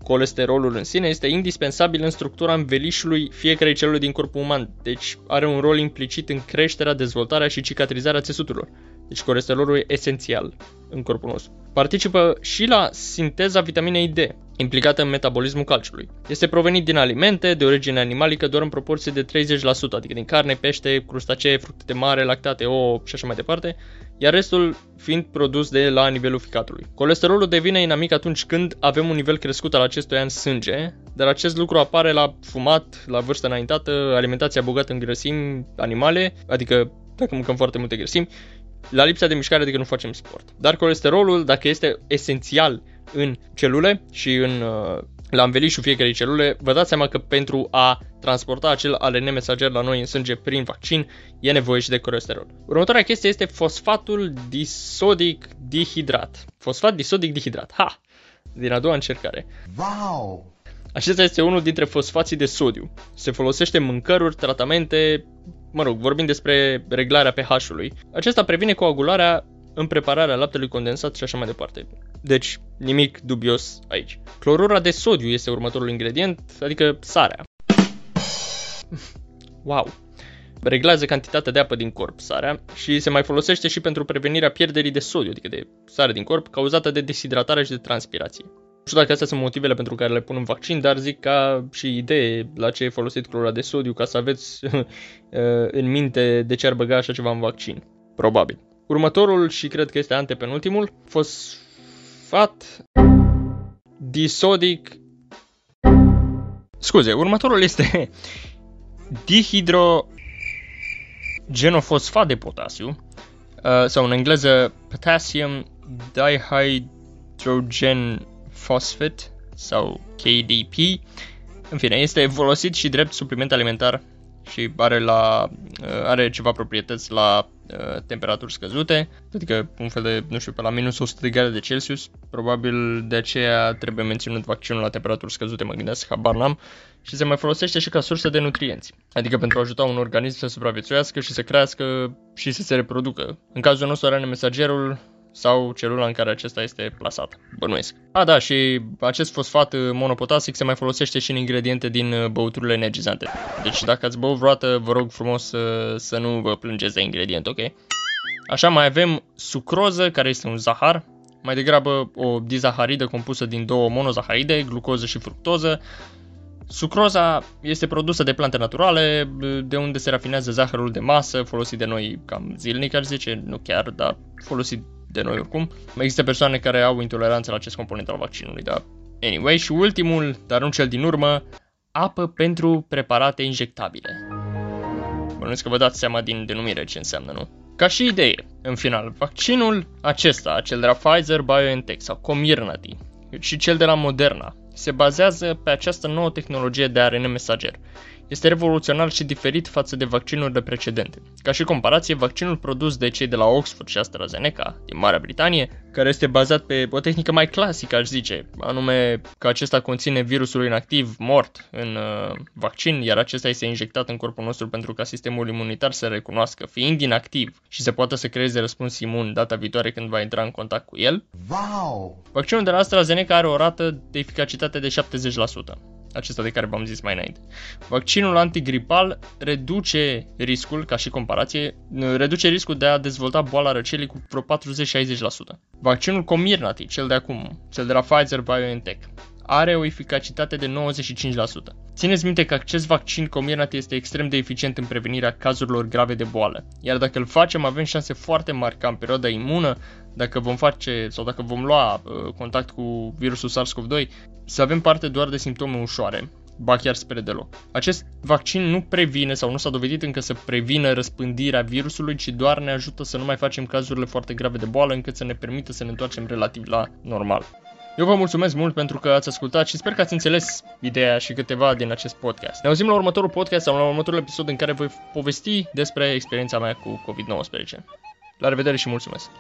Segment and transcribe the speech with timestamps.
[0.03, 5.47] Colesterolul în sine este indispensabil în structura învelișului fiecarei celule din corpul uman, deci are
[5.47, 8.69] un rol implicit în creșterea, dezvoltarea și cicatrizarea țesuturilor.
[9.09, 10.55] Deci colesterolul e esențial
[10.91, 11.53] în corpul nostru.
[11.79, 14.19] Participă și la sinteza vitaminei D,
[14.57, 16.09] implicată în metabolismul calciului.
[16.29, 19.27] Este provenit din alimente de origine animalică doar în proporție de 30%,
[19.91, 23.77] adică din carne, pește, crustacee, fructe de mare, lactate, ouă și așa mai departe,
[24.19, 26.87] iar restul fiind produs de la nivelul ficatului.
[26.95, 31.57] Colesterolul devine inamic atunci când avem un nivel crescut al acestuia în sânge, dar acest
[31.57, 37.57] lucru apare la fumat, la vârstă înaintată, alimentația bogată în grăsimi animale, adică dacă mâncăm
[37.57, 38.29] foarte multe grăsimi,
[38.91, 40.49] la lipsa de mișcare, adică nu facem sport.
[40.61, 42.83] Dar colesterolul, dacă este esențial
[43.13, 48.01] în celule și în uh, la învelișul fiecarei celule, vă dați seama că pentru a
[48.21, 51.11] transporta acel ARN mesager la noi în sânge prin vaccin,
[51.41, 52.47] e nevoie și de colesterol.
[52.67, 56.45] Următoarea chestie este fosfatul disodic dihidrat.
[56.59, 57.73] Fosfat disodic dihidrat.
[57.75, 58.01] Ha!
[58.53, 59.47] Din a doua încercare.
[59.77, 60.53] Wow!
[60.93, 62.91] Acesta este unul dintre fosfații de sodiu.
[63.15, 65.25] Se folosește în mâncăruri, tratamente,
[65.73, 67.93] mă rog, vorbim despre reglarea pH-ului.
[68.13, 69.45] Acesta previne coagularea
[69.75, 71.87] în prepararea laptelui condensat și așa mai departe.
[72.21, 74.21] Deci, nimic dubios aici.
[74.39, 77.43] Clorura de sodiu este următorul ingredient, adică sarea.
[79.65, 79.95] Wow!
[80.63, 84.91] Reglează cantitatea de apă din corp, sarea, și se mai folosește și pentru prevenirea pierderii
[84.91, 88.45] de sodiu, adică de sare din corp, cauzată de deshidratare și de transpirație.
[88.89, 91.65] Nu știu dacă astea sunt motivele pentru care le pun în vaccin, dar zic ca
[91.73, 94.61] și idee la ce e folosit clorura de sodiu, ca să aveți
[95.81, 97.83] în minte de ce ar băga așa ceva în vaccin.
[98.17, 98.59] Probabil.
[98.87, 102.85] Următorul, și cred că este antepenultimul, fosfat
[103.97, 104.91] disodic...
[106.79, 108.11] Scuze, următorul este
[109.27, 110.07] dihidro
[111.51, 112.97] genofosfat de potasiu,
[113.65, 115.65] uh, sau în engleză potassium
[116.13, 118.27] dihydrogen
[118.67, 119.23] phosphate
[119.55, 121.01] sau KDP.
[121.71, 124.03] În fine, este folosit și drept supliment alimentar
[124.51, 125.49] și are, la,
[125.83, 130.63] uh, are ceva proprietăți la uh, temperaturi scăzute, adică un fel de, nu știu, pe
[130.63, 135.33] la minus 100 de grade de Celsius, probabil de aceea trebuie menținut vaccinul la temperaturi
[135.33, 136.59] scăzute, mă gândesc, habar n-am,
[137.03, 140.39] și se mai folosește și ca sursă de nutrienți, adică pentru a ajuta un organism
[140.39, 143.39] să supraviețuiască și să crească și să se reproducă.
[143.53, 144.99] În cazul nostru are mesagerul
[145.39, 147.95] sau celula în care acesta este plasat, bănuiesc.
[148.13, 152.73] A, da, și acest fosfat monopotasic se mai folosește și în ingrediente din uh, băuturile
[152.73, 153.29] energizante.
[153.63, 157.47] Deci dacă ați băut vreodată, vă rog frumos să, să nu vă plângeți de ingredient,
[157.47, 157.59] ok?
[158.51, 161.05] Așa mai avem sucroză, care este un zahar,
[161.43, 165.81] mai degrabă o dizaharidă compusă din două monozaharide, glucoză și fructoză.
[166.67, 169.31] Sucroza este produsă de plante naturale,
[169.65, 173.59] de unde se rafinează zahărul de masă, folosit de noi cam zilnic, aș zice, nu
[173.59, 175.71] chiar, dar folosit de noi oricum.
[175.95, 178.83] Există persoane care au intoleranță la acest component al vaccinului, dar
[179.23, 179.57] anyway.
[179.57, 181.43] Și ultimul, dar nu cel din urmă,
[181.91, 184.11] apă pentru preparate injectabile.
[185.39, 187.49] Bănuiesc că vă dați seama din denumire ce înseamnă, nu?
[187.77, 192.97] Ca și idee, în final, vaccinul acesta, cel de la Pfizer, BioNTech sau Comirnaty
[193.39, 197.75] și cel de la Moderna, se bazează pe această nouă tehnologie de ARN mesager
[198.29, 201.23] este revoluționar și diferit față de vaccinurile precedente.
[201.43, 205.69] Ca și comparație, vaccinul produs de cei de la Oxford și AstraZeneca din Marea Britanie,
[205.93, 210.65] care este bazat pe o tehnică mai clasică, aș zice, anume că acesta conține virusul
[210.65, 215.49] inactiv mort în uh, vaccin, iar acesta este injectat în corpul nostru pentru ca sistemul
[215.49, 220.09] imunitar să recunoască, fiind inactiv și să poată să creeze răspuns imun data viitoare când
[220.09, 221.25] va intra în contact cu el.
[221.49, 222.23] Wow!
[222.33, 226.85] Vaccinul de la AstraZeneca are o rată de eficacitate de 70% acesta de care v-am
[226.85, 227.41] zis mai înainte.
[227.89, 231.75] Vaccinul antigripal reduce riscul, ca și comparație,
[232.17, 234.47] reduce riscul de a dezvolta boala răcelii cu vreo 40-60%.
[235.81, 239.05] Vaccinul Comirnaty, cel de acum, cel de la Pfizer BioNTech,
[239.47, 241.88] are o eficacitate de 95%.
[241.99, 246.25] Țineți minte că acest vaccin Comirnaty este extrem de eficient în prevenirea cazurilor grave de
[246.25, 249.77] boală, iar dacă îl facem avem șanse foarte mari ca în perioada imună,
[250.15, 254.09] dacă vom face sau dacă vom lua uh, contact cu virusul SARS-CoV-2,
[254.45, 256.29] să avem parte doar de simptome ușoare,
[256.59, 257.55] ba chiar spre deloc.
[257.73, 262.59] Acest vaccin nu previne sau nu s-a dovedit încă să prevină răspândirea virusului, ci doar
[262.61, 265.73] ne ajută să nu mai facem cazurile foarte grave de boală încât să ne permită
[265.73, 267.47] să ne întoarcem relativ la normal.
[267.99, 271.33] Eu vă mulțumesc mult pentru că ați ascultat și sper că ați înțeles ideea și
[271.33, 272.63] câteva din acest podcast.
[272.63, 276.59] Ne auzim la următorul podcast sau la următorul episod în care voi povesti despre experiența
[276.59, 277.85] mea cu COVID-19.
[278.37, 279.31] La revedere și mulțumesc!